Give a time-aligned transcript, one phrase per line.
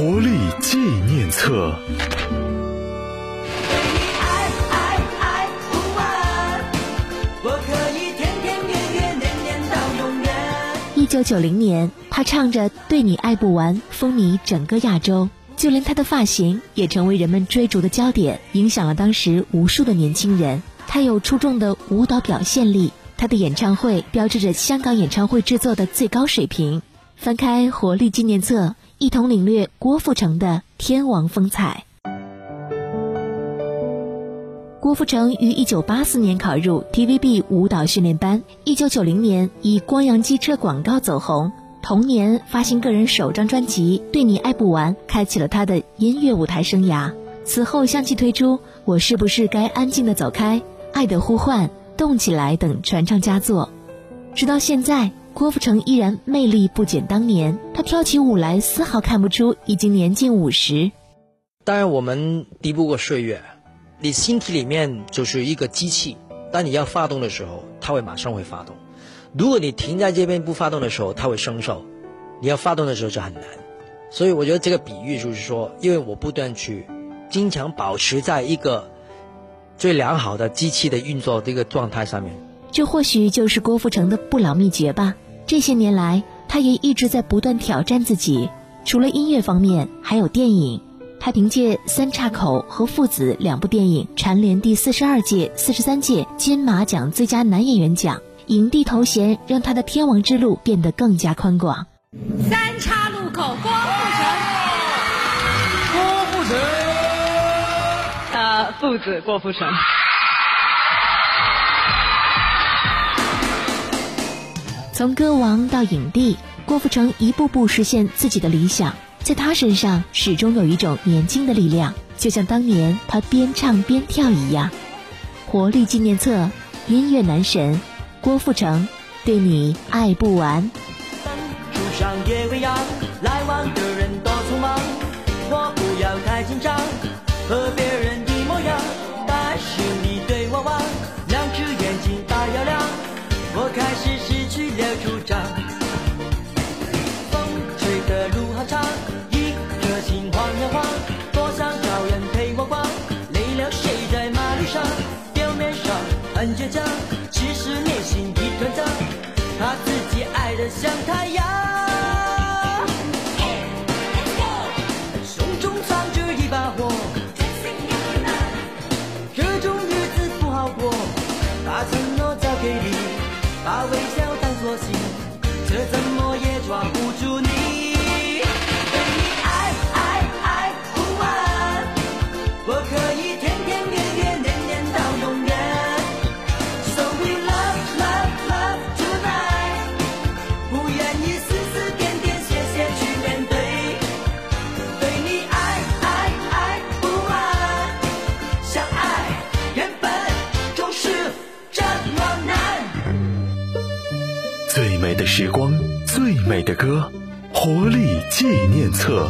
[0.00, 0.30] 活力
[0.62, 1.78] 纪念册。
[10.94, 15.28] 一九九零年，他唱着《对你爱不完》，风靡整个亚洲，
[15.58, 20.62] 就连他的发型也成为人们追逐的焦点，影响了当时无数的年轻人。
[20.86, 26.80] 他有出众的舞蹈表现力，他的演唱会标志着香港演唱会制作的最高水平。
[27.16, 28.68] 翻开《活力纪念册》，
[29.00, 31.86] 一同领略郭富城的天王风采。
[34.78, 41.50] 郭富城于一九八四年考入 TVB 舞蹈训练班，一九九零年以光阳机车广告走红，
[41.80, 47.10] 同年发行个人首张专辑《对你爱不完》，开启了他的音乐舞台生涯。
[47.46, 50.56] 此后相继推出《我是不是该安静的走开》
[50.92, 53.70] 《爱的呼唤》《动起来》等传唱佳作，
[54.34, 57.58] 直到现在，郭富城依然魅力不减当年。
[57.72, 60.90] 他跳起舞来，丝毫看不出已经年近五十。
[61.64, 63.42] 当然，我们敌不过岁月。
[64.00, 66.16] 你身体里面就是一个机器，
[66.50, 68.74] 当你要发动的时候，它会马上会发动；
[69.36, 71.82] 如果你停在这边不发动的时候，它会生锈。
[72.40, 73.42] 你要发动的时候就很难。
[74.10, 76.86] 所以我觉得这个比喻就是说，因为我不断去
[77.28, 78.90] 经常保持在一个
[79.76, 82.34] 最良好的机器的运作这个状态上面，
[82.72, 85.14] 这或许就是郭富城的不老秘诀吧。
[85.46, 88.48] 这些年来，他也一直在不断挑战自己，
[88.84, 90.80] 除了音乐方面，还有电影。
[91.18, 101.86] 他凭借《三岔口》和《父子》两部电影蝉联第四十二届、四十三届金马奖最佳男演员奖，影帝头衔让他的天王之路变得更加宽广。
[102.48, 103.78] 三岔路口，郭富
[104.16, 104.24] 城，
[105.92, 106.58] 郭富城，
[108.32, 109.68] 呃，父子郭富城。
[115.00, 118.94] 从歌王到影帝，郭富城一步步实现自己的理想。
[119.20, 124.70] 在他身上始终有一种年轻的力量，就像当年他边唱边跳一样。
[125.46, 126.50] 活力纪念册，
[126.86, 127.80] 音乐男神
[128.20, 128.86] 郭富城，
[129.24, 130.70] 对你爱不完。
[131.72, 132.76] 树上夜未央，
[156.40, 156.82] 很倔强，
[157.30, 158.82] 其实内心一团糟。
[159.58, 161.44] 怕自己爱得像太阳，
[204.72, 205.76] 最美的时光，
[206.06, 207.10] 最美的歌，
[207.52, 209.28] 活力纪念册。